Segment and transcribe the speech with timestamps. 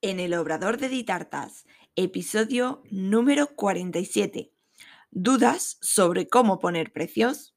[0.00, 1.66] en el Obrador de Ditartas,
[1.96, 4.52] episodio número 47.
[5.10, 7.56] ¿Dudas sobre cómo poner precios?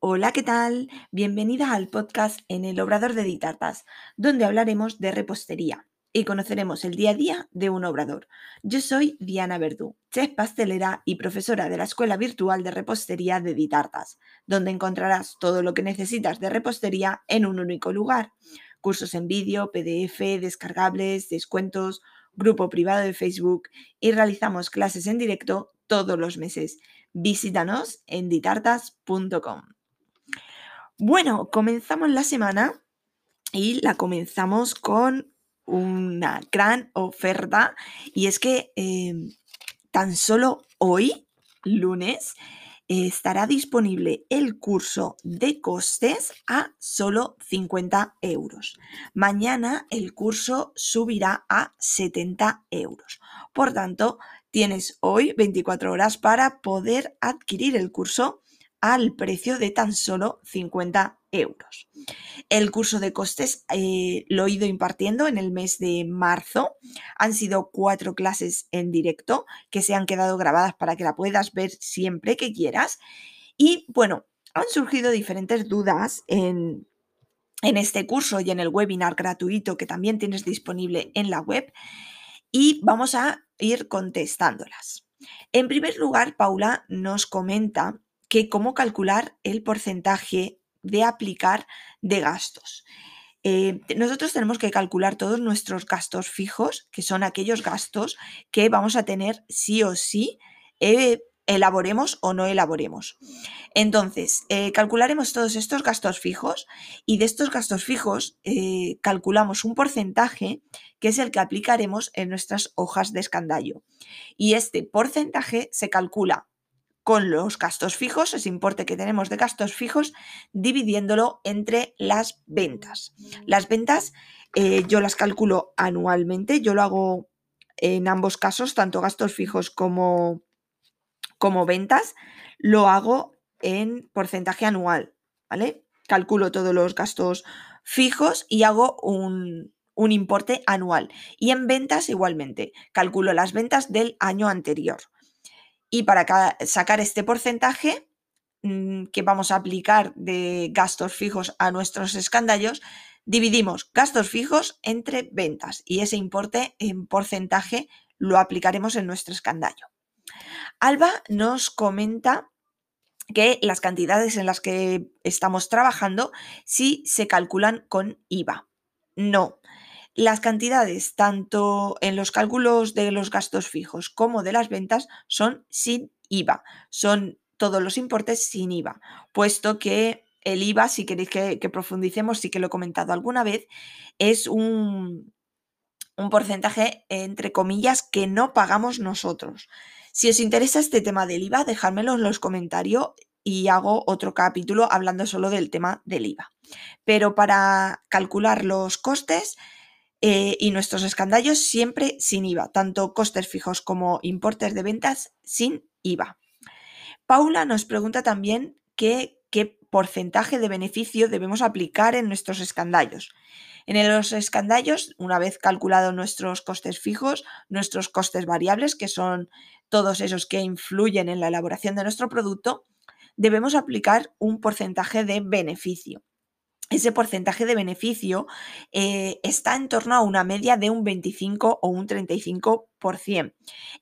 [0.00, 0.88] Hola, ¿qué tal?
[1.12, 3.84] Bienvenida al podcast en el Obrador de Ditartas,
[4.16, 5.86] donde hablaremos de repostería
[6.16, 8.28] y conoceremos el día a día de un obrador.
[8.62, 13.52] Yo soy Diana Verdú, chef pastelera y profesora de la Escuela Virtual de Repostería de
[13.52, 18.32] Ditartas, donde encontrarás todo lo que necesitas de repostería en un único lugar.
[18.80, 22.00] Cursos en vídeo, PDF, descargables, descuentos,
[22.32, 23.64] grupo privado de Facebook
[23.98, 26.78] y realizamos clases en directo todos los meses.
[27.12, 29.62] Visítanos en ditartas.com.
[30.96, 32.84] Bueno, comenzamos la semana
[33.50, 35.33] y la comenzamos con
[35.64, 37.74] una gran oferta
[38.14, 39.32] y es que em,
[39.90, 41.26] tan solo hoy,
[41.64, 42.34] lunes,
[42.88, 48.78] estará disponible el curso de costes a solo 50 euros.
[49.14, 53.20] Mañana el curso subirá a 70 euros.
[53.52, 54.18] Por tanto,
[54.50, 58.42] tienes hoy 24 horas para poder adquirir el curso
[58.84, 61.88] al precio de tan solo 50 euros.
[62.50, 66.76] El curso de costes eh, lo he ido impartiendo en el mes de marzo.
[67.18, 71.54] Han sido cuatro clases en directo que se han quedado grabadas para que la puedas
[71.54, 72.98] ver siempre que quieras.
[73.56, 76.86] Y bueno, han surgido diferentes dudas en,
[77.62, 81.72] en este curso y en el webinar gratuito que también tienes disponible en la web
[82.52, 85.06] y vamos a ir contestándolas.
[85.52, 88.03] En primer lugar, Paula nos comenta
[88.34, 91.68] que cómo calcular el porcentaje de aplicar
[92.02, 92.84] de gastos.
[93.44, 98.16] Eh, nosotros tenemos que calcular todos nuestros gastos fijos, que son aquellos gastos
[98.50, 100.40] que vamos a tener sí o sí,
[100.80, 103.18] eh, elaboremos o no elaboremos.
[103.72, 106.66] Entonces, eh, calcularemos todos estos gastos fijos
[107.06, 108.40] y de estos gastos fijos
[109.00, 110.60] calculamos un porcentaje
[110.98, 113.84] que es el que aplicaremos en nuestras hojas de escandallo.
[114.36, 116.48] Y este porcentaje se calcula
[117.04, 120.14] con los gastos fijos, ese importe que tenemos de gastos fijos,
[120.52, 123.14] dividiéndolo entre las ventas.
[123.46, 124.14] Las ventas
[124.54, 127.30] eh, yo las calculo anualmente, yo lo hago
[127.76, 130.42] en ambos casos, tanto gastos fijos como,
[131.38, 132.14] como ventas,
[132.58, 135.14] lo hago en porcentaje anual,
[135.50, 135.84] ¿vale?
[136.08, 137.44] Calculo todos los gastos
[137.82, 141.10] fijos y hago un, un importe anual.
[141.36, 145.02] Y en ventas igualmente, calculo las ventas del año anterior.
[145.94, 148.08] Y para sacar este porcentaje
[148.62, 152.82] mm, que vamos a aplicar de gastos fijos a nuestros escandallos,
[153.26, 157.88] dividimos gastos fijos entre ventas y ese importe en porcentaje
[158.18, 159.86] lo aplicaremos en nuestro escandallo.
[160.80, 162.50] Alba nos comenta
[163.32, 166.32] que las cantidades en las que estamos trabajando
[166.64, 168.66] sí se calculan con IVA.
[169.14, 169.60] No,
[170.14, 175.66] las cantidades, tanto en los cálculos de los gastos fijos como de las ventas, son
[175.68, 176.62] sin IVA.
[176.90, 179.00] Son todos los importes sin IVA,
[179.32, 183.66] puesto que el IVA, si queréis que, profundicemos, sí que lo he comentado alguna vez,
[184.18, 185.32] es un,
[186.16, 189.68] un porcentaje, entre comillas, que no pagamos nosotros.
[190.12, 193.10] Si os interesa este tema del IVA, dejádmelo en los comentarios
[193.42, 196.52] y hago otro capítulo hablando solo del tema del IVA.
[197.04, 199.56] Pero para calcular los costes,
[200.26, 205.84] eh, y nuestros escandallos siempre sin IVA, tanto costes fijos como importes de ventas sin
[206.02, 206.38] IVA.
[207.26, 209.42] Paula nos pregunta también qué
[209.90, 213.34] porcentaje de beneficio debemos aplicar en nuestros escandallos.
[213.84, 219.50] En los escandallos, una vez calculados nuestros costes fijos, nuestros costes variables, que son
[219.90, 222.86] todos esos que influyen en la elaboración de nuestro producto,
[223.36, 226.22] debemos aplicar un porcentaje de beneficio
[226.90, 228.46] ese porcentaje de beneficio
[228.92, 233.54] eh, está en torno a una media de un 25 o un 35%.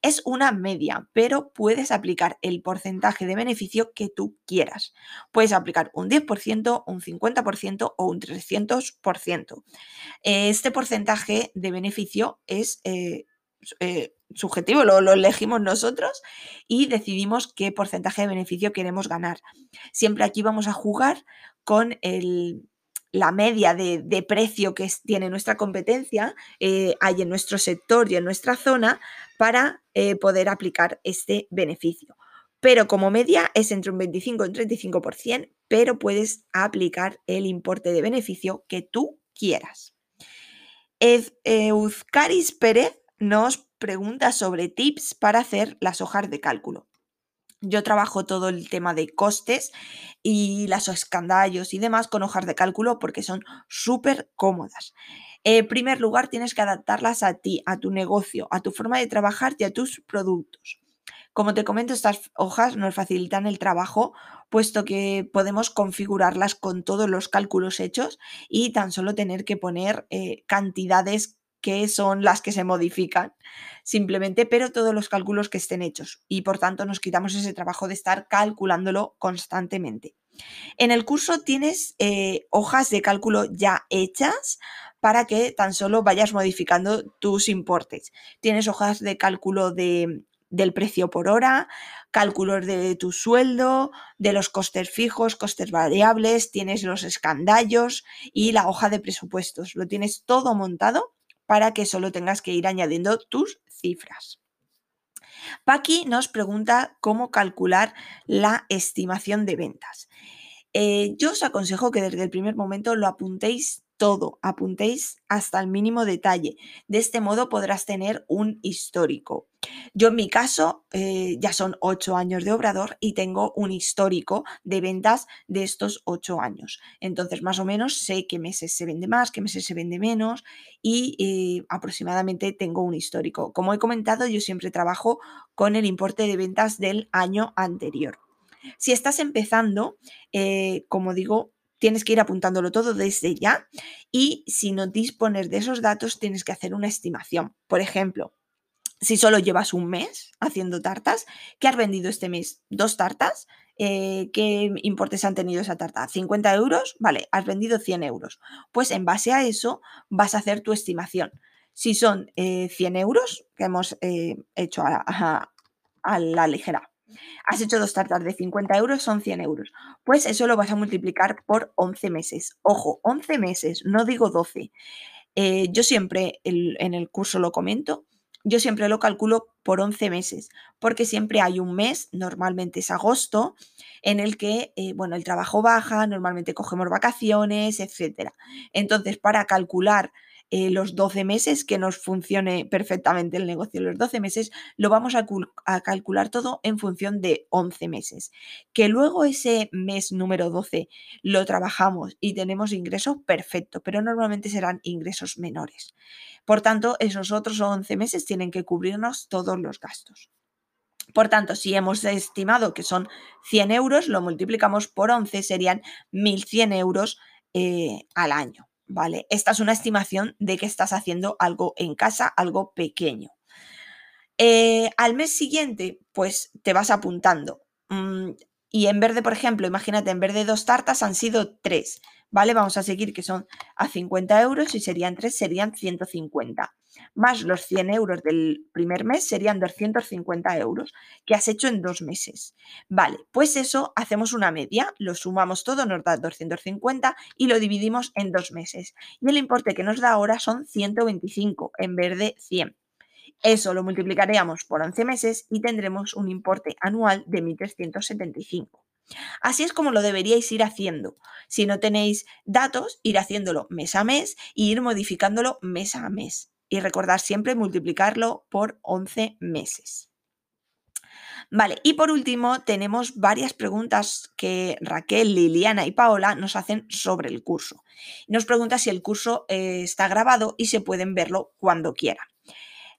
[0.03, 4.93] Es una media, pero puedes aplicar el porcentaje de beneficio que tú quieras.
[5.31, 9.64] Puedes aplicar un 10%, un 50% o un 300%.
[10.23, 12.81] Este porcentaje de beneficio es...
[12.84, 13.26] Eh,
[13.79, 16.23] eh, subjetivo, lo, elegimos nosotros
[16.67, 19.38] y decidimos qué porcentaje de beneficio queremos ganar.
[19.93, 21.25] Siempre aquí vamos a jugar
[21.64, 22.69] con el,
[23.12, 28.25] la media de, precio que tiene nuestra competencia eh, hay en nuestro sector y en
[28.25, 29.00] nuestra zona
[29.38, 32.17] para eh, poder aplicar este beneficio.
[32.61, 37.93] Pero como media es entre un 25 y un 35%, pero puedes aplicar el importe
[37.93, 39.94] de beneficio que tú quieras.
[41.00, 46.87] Euskaris Pérez nos pregunta sobre tips para hacer las hojas de cálculo.
[47.62, 49.70] Yo trabajo todo el tema de costes
[50.23, 54.94] y las escandallos y demás con hojas de cálculo porque son súper cómodas.
[55.44, 59.06] En primer lugar, tienes que adaptarlas a ti, a tu negocio, a tu forma de
[59.06, 60.81] trabajar y a tus productos.
[61.32, 64.12] Como te comento, estas hojas nos facilitan el trabajo,
[64.50, 68.19] puesto que podemos configurarlas con todos los cálculos hechos
[68.49, 73.32] y tan solo tener que poner eh, cantidades que son las que se modifican
[73.85, 76.23] simplemente, pero todos los cálculos que estén hechos.
[76.29, 80.14] Y por tanto nos quitamos ese trabajo de estar calculándolo constantemente.
[80.76, 84.59] En el curso tienes eh, hojas de cálculo ya hechas
[85.00, 88.12] para que tan solo vayas modificando tus importes.
[88.41, 91.69] Tienes hojas de cálculo de, del precio por hora,
[92.11, 98.69] cálculos de tu sueldo, de los costes fijos, costes variables, tienes los escandallos y la
[98.69, 99.75] hoja de presupuestos.
[99.75, 101.12] Lo tienes todo montado
[101.52, 104.40] para que solo tengas que ir añadiendo tus cifras.
[105.66, 107.93] Paqui nos pregunta cómo calcular
[108.25, 110.08] la estimación de ventas.
[110.72, 115.69] Eh, yo os aconsejo que desde el primer momento lo apuntéis todo, apuntéis hasta el
[115.69, 116.56] mínimo detalle.
[116.89, 119.49] De este modo podrás tener un histórico.
[119.94, 124.44] Yo en mi caso eh, ya son ocho años de obrador y tengo un histórico
[124.65, 126.81] de ventas de estos ocho años.
[127.00, 130.43] Entonces más o menos sé qué meses se vende más, qué meses se vende menos
[130.83, 133.53] y eh, aproximadamente tengo un histórico.
[133.53, 135.21] Como he comentado, yo siempre trabajo
[135.55, 138.19] con el importe de ventas del año anterior.
[138.79, 139.99] Si estás empezando,
[140.33, 143.67] eh, como digo, tienes que ir apuntándolo todo desde ya
[144.12, 147.56] y si no dispones de esos datos tienes que hacer una estimación.
[147.67, 148.37] Por ejemplo,
[149.00, 151.26] si solo llevas un mes haciendo tartas,
[151.58, 152.62] ¿qué has vendido este mes?
[152.70, 153.49] ¿Dos tartas?
[153.79, 156.06] Eh, ¿Qué importes han tenido esa tarta?
[156.06, 156.94] ¿50 euros?
[157.00, 158.38] Vale, has vendido 100 euros.
[158.70, 161.32] Pues en base a eso vas a hacer tu estimación.
[161.73, 166.92] Si son 100 eh, euros, que hemos eh, hecho a la ligera,
[167.47, 169.73] Has hecho dos tartas de 50 euros, son 100 euros.
[170.05, 172.56] Pues eso lo vas a multiplicar por 11 meses.
[172.62, 174.70] Ojo, 11 meses, no digo 12.
[175.35, 178.05] Eh, yo siempre en el curso lo comento,
[178.44, 180.49] yo siempre lo calculo por 11 meses,
[180.81, 183.55] porque siempre hay un mes, normalmente es agosto,
[184.03, 188.31] en el que, eh, bueno, el trabajo baja, normalmente cogemos vacaciones, etc.
[188.73, 190.12] Entonces, para calcular
[190.54, 195.14] eh, los 12 meses, que nos funcione perfectamente el negocio los 12 meses, lo vamos
[195.14, 195.25] a,
[195.81, 198.32] calcular todo en función de 11 meses.
[198.75, 200.90] Que luego ese mes número 12
[201.22, 205.94] lo trabajamos y tenemos ingresos, perfecto, pero normalmente serán ingresos menores.
[206.44, 210.28] Por tanto, esos otros 11 meses tienen que cubrirnos todos los gastos.
[211.14, 213.08] Por tanto, si hemos estimado que son
[213.48, 215.81] 100 euros, lo multiplicamos por 11, serían
[216.12, 217.19] 1.100 euros
[217.55, 218.69] eh, al año.
[218.87, 219.26] ¿Vale?
[219.31, 223.31] Esta es una estimación de que estás haciendo algo en casa, algo pequeño.
[224.38, 227.62] Eh, al mes siguiente, pues te vas apuntando.
[227.88, 228.31] Mm,
[228.70, 232.00] y en vez de, por ejemplo, imagínate, en vez de dos tartas han sido tres,
[232.31, 232.55] ¿vale?
[232.55, 233.46] Vamos a seguir que son
[233.76, 236.75] a 50 euros y serían tres, serían 150
[237.15, 240.93] más los 100 euros del primer mes serían 250 euros
[241.25, 242.55] que has hecho en dos meses.
[242.89, 248.12] Vale, pues eso hacemos una media, lo sumamos todo, nos da 250 y lo dividimos
[248.15, 248.94] en dos meses.
[249.21, 252.77] Y el importe que nos da ahora son 125 en vez de 100.
[253.43, 258.69] Eso lo multiplicaríamos por 11 meses y tendremos un importe anual de 1.375.
[259.41, 261.17] Así es como lo deberíais ir haciendo.
[261.49, 266.52] Si no tenéis datos, ir haciéndolo mes a mes e ir modificándolo mes a mes
[266.72, 270.10] y recordar siempre multiplicarlo por 11 meses.
[271.50, 277.29] Vale, y por último tenemos varias preguntas que Raquel, Liliana y Paola nos hacen sobre
[277.29, 277.84] el curso.
[278.26, 282.26] Nos pregunta si el curso eh, está grabado y se pueden verlo cuando quieran.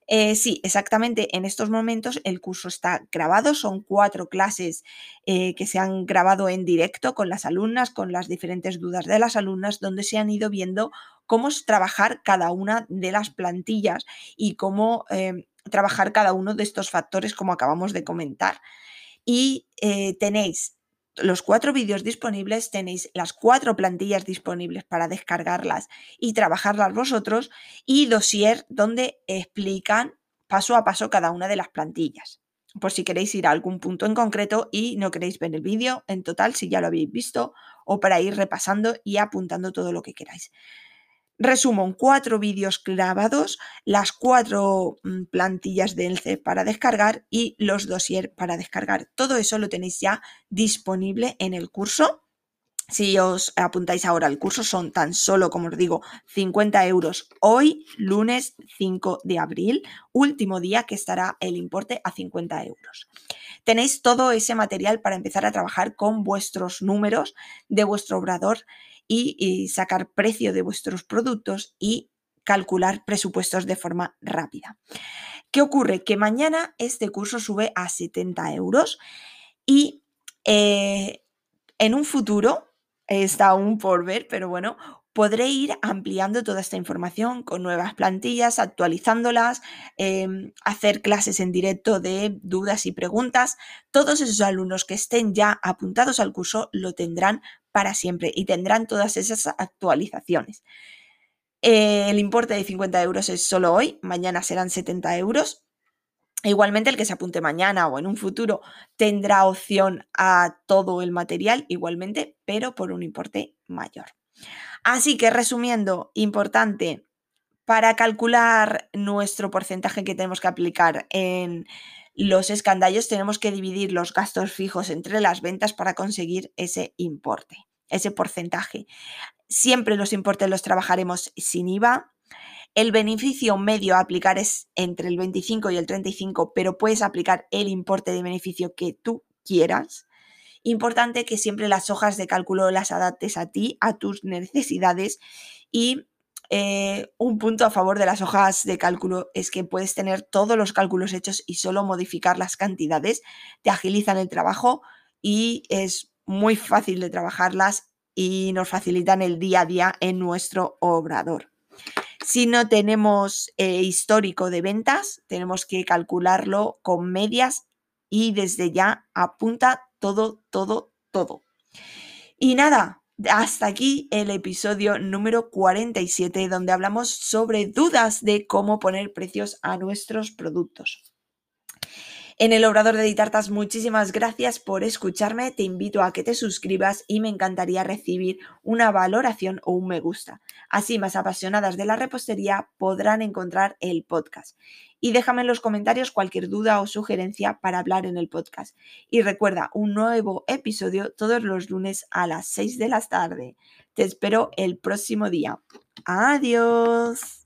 [0.07, 1.35] Eh, sí, exactamente.
[1.35, 3.55] En estos momentos el curso está grabado.
[3.55, 4.83] Son cuatro clases
[5.25, 9.17] eh, que se han grabado en directo con las alumnas, con las diferentes dudas de
[9.17, 10.91] las alumnas, donde se han ido viendo
[11.25, 16.89] cómo trabajar cada una de las plantillas y cómo em, trabajar cada uno de estos
[16.89, 18.61] factores, como acabamos de comentar.
[19.25, 20.77] Y eh, tenéis
[21.15, 25.87] los cuatro vídeos disponibles, tenéis las cuatro plantillas disponibles para descargarlas
[26.19, 27.51] y trabajarlas vosotros
[27.85, 30.13] y dossier donde explican
[30.47, 32.41] paso a paso cada una de las plantillas.
[32.79, 36.03] Por si queréis ir a algún punto en concreto y no queréis ver el vídeo
[36.07, 37.53] en total, si ya lo habéis visto,
[37.85, 40.51] o para ir repasando y apuntando todo lo que queráis.
[41.37, 48.33] Resumo cuatro vídeos grabados, las cuatro mm, plantillas de ELCE para descargar y los dossier
[48.33, 49.09] para descargar.
[49.15, 52.23] Todo eso lo tenéis ya disponible en el curso
[52.89, 57.85] si os apuntáis ahora al curso, son tan solo, como os digo, 50 euros hoy,
[57.97, 63.07] lunes 5 de abril, último día que estará el importe a 50 euros.
[63.63, 67.33] Tenéis todo ese material para empezar a trabajar con vuestros números
[67.69, 68.59] de vuestro obrador
[69.07, 72.11] y, sacar precio de vuestros productos y
[72.43, 74.77] calcular presupuestos de forma rápida.
[75.51, 76.03] ¿Qué ocurre?
[76.03, 78.97] Que mañana este curso sube a 70 euros
[79.65, 80.03] y
[80.45, 81.23] eh,
[81.77, 82.73] en un futuro,
[83.07, 84.77] está aún por ver, pero bueno,
[85.13, 89.61] podré ir ampliando toda esta información con nuevas plantillas, actualizándolas,
[89.97, 93.57] em, hacer clases en directo de dudas y preguntas.
[93.91, 97.41] Todos esos alumnos que estén ya apuntados al curso lo tendrán
[97.71, 100.63] para siempre y tendrán todas esas actualizaciones.
[101.61, 105.63] El importe de 50 euros es solo hoy, mañana serán 70 euros.
[106.43, 108.61] Igualmente, el que se apunte mañana o en un futuro
[108.97, 114.07] tendrá opción a todo el material, igualmente, pero por un importe mayor.
[114.83, 117.05] Así que, resumiendo, importante,
[117.65, 121.65] para calcular nuestro porcentaje que tenemos que aplicar en
[122.15, 127.57] los escandallos, tenemos que dividir los gastos fijos entre las ventas para conseguir ese importe,
[127.89, 128.85] ese porcentaje.
[129.47, 132.13] Siempre los importes los trabajaremos sin IVA,
[132.75, 137.47] el beneficio medio a aplicar es entre el 25 y el 35, pero puedes aplicar
[137.51, 140.07] el importe de beneficio que tú quieras.
[140.63, 145.19] Importante que siempre las hojas de cálculo las adaptes a ti, a tus necesidades
[145.71, 146.07] y
[146.49, 150.57] eh, un punto a favor de las hojas de cálculo es que puedes tener todos
[150.57, 153.21] los cálculos hechos y solo modificar las cantidades,
[153.61, 154.81] te agilizan el trabajo
[155.21, 160.77] y es muy fácil de trabajarlas y nos facilitan el día a día en nuestro
[160.79, 161.49] obrador.
[162.25, 167.67] Si no tenemos eh, histórico de ventas, tenemos que calcularlo con medias
[168.09, 171.43] y desde ya apunta todo, todo, todo.
[172.37, 179.13] Y nada, hasta aquí el episodio número 47 donde hablamos sobre dudas de cómo poner
[179.13, 181.03] precios a nuestros productos.
[182.37, 185.51] En el Obrador de Editartas, muchísimas gracias por escucharme.
[185.51, 190.01] Te invito a que te suscribas y me encantaría recibir una valoración o un me
[190.01, 190.41] gusta.
[190.67, 194.57] Así más apasionadas de la repostería podrán encontrar el podcast.
[195.05, 198.77] Y déjame en los comentarios cualquier duda o sugerencia para hablar en el podcast.
[199.09, 203.57] Y recuerda, un nuevo episodio todos los lunes a las 6 de la tarde.
[203.95, 205.59] Te espero el próximo día.
[206.05, 207.42] Adiós.